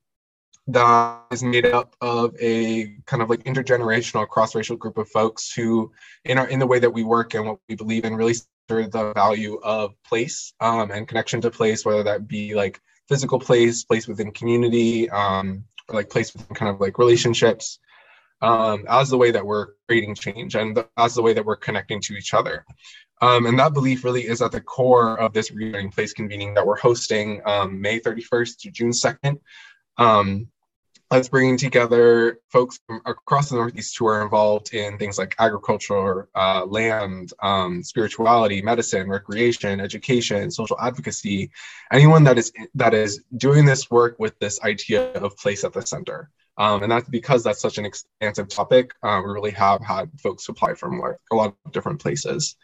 that 0.67 1.21
is 1.31 1.43
made 1.43 1.67
up 1.67 1.95
of 2.01 2.35
a 2.41 2.97
kind 3.05 3.21
of 3.21 3.29
like 3.29 3.43
intergenerational 3.43 4.27
cross-racial 4.27 4.77
group 4.77 4.97
of 4.97 5.07
folks 5.09 5.53
who 5.53 5.91
in 6.23 6.39
our 6.39 6.47
in 6.47 6.57
the 6.57 6.65
way 6.65 6.79
that 6.79 6.89
we 6.89 7.03
work 7.03 7.35
and 7.35 7.45
what 7.45 7.59
we 7.69 7.75
believe 7.75 8.03
in 8.03 8.15
really 8.15 8.33
center 8.33 8.87
the 8.89 9.13
value 9.13 9.59
of 9.61 9.93
place 10.03 10.53
um, 10.59 10.89
and 10.89 11.07
connection 11.07 11.39
to 11.41 11.51
place 11.51 11.85
whether 11.85 12.01
that 12.01 12.27
be 12.27 12.55
like 12.55 12.81
physical 13.07 13.39
place 13.39 13.83
place 13.83 14.07
within 14.07 14.31
community 14.31 15.07
um, 15.11 15.63
or 15.87 15.93
like 15.93 16.09
place 16.09 16.33
within 16.33 16.55
kind 16.55 16.73
of 16.73 16.81
like 16.81 16.97
relationships 16.97 17.77
um, 18.41 18.85
as 18.89 19.09
the 19.09 19.17
way 19.17 19.31
that 19.31 19.45
we're 19.45 19.67
creating 19.87 20.15
change 20.15 20.55
and 20.55 20.75
the, 20.77 20.87
as 20.97 21.15
the 21.15 21.21
way 21.21 21.33
that 21.33 21.45
we're 21.45 21.55
connecting 21.55 22.01
to 22.01 22.13
each 22.15 22.33
other 22.33 22.65
um, 23.21 23.45
and 23.45 23.57
that 23.59 23.73
belief 23.73 24.03
really 24.03 24.27
is 24.27 24.41
at 24.41 24.51
the 24.51 24.61
core 24.61 25.19
of 25.19 25.33
this 25.33 25.51
relearning 25.51 25.93
place 25.93 26.13
convening 26.13 26.53
that 26.55 26.65
we're 26.65 26.77
hosting 26.77 27.41
um, 27.45 27.79
May 27.79 27.99
31st 27.99 28.59
to 28.59 28.71
June 28.71 28.91
2nd. 28.91 29.39
Um, 29.97 30.47
that's 31.09 31.29
bringing 31.29 31.55
together 31.55 32.39
folks 32.49 32.79
from 32.87 32.99
across 33.05 33.49
the 33.49 33.55
Northeast 33.55 33.97
who 33.97 34.07
are 34.07 34.23
involved 34.23 34.73
in 34.73 34.97
things 34.97 35.19
like 35.19 35.35
agriculture, 35.37 36.27
uh, 36.35 36.65
land, 36.65 37.31
um, 37.41 37.83
spirituality, 37.83 38.61
medicine, 38.61 39.07
recreation, 39.07 39.79
education, 39.79 40.49
social 40.49 40.77
advocacy. 40.79 41.51
Anyone 41.91 42.23
that 42.23 42.39
is 42.39 42.51
that 42.73 42.95
is 42.95 43.23
doing 43.37 43.65
this 43.65 43.89
work 43.89 44.17
with 44.17 44.37
this 44.39 44.59
idea 44.63 45.13
of 45.13 45.37
place 45.37 45.63
at 45.63 45.73
the 45.73 45.85
center. 45.85 46.31
Um, 46.57 46.83
and 46.83 46.91
that's 46.91 47.09
because 47.09 47.43
that's 47.43 47.61
such 47.61 47.77
an 47.77 47.85
expansive 47.85 48.47
topic. 48.47 48.91
Um, 49.03 49.23
we 49.25 49.31
really 49.31 49.51
have 49.51 49.81
had 49.81 50.09
folks 50.19 50.47
apply 50.47 50.75
from 50.75 50.99
like 50.99 51.17
a 51.31 51.35
lot 51.35 51.55
of 51.65 51.71
different 51.71 52.01
places. 52.01 52.55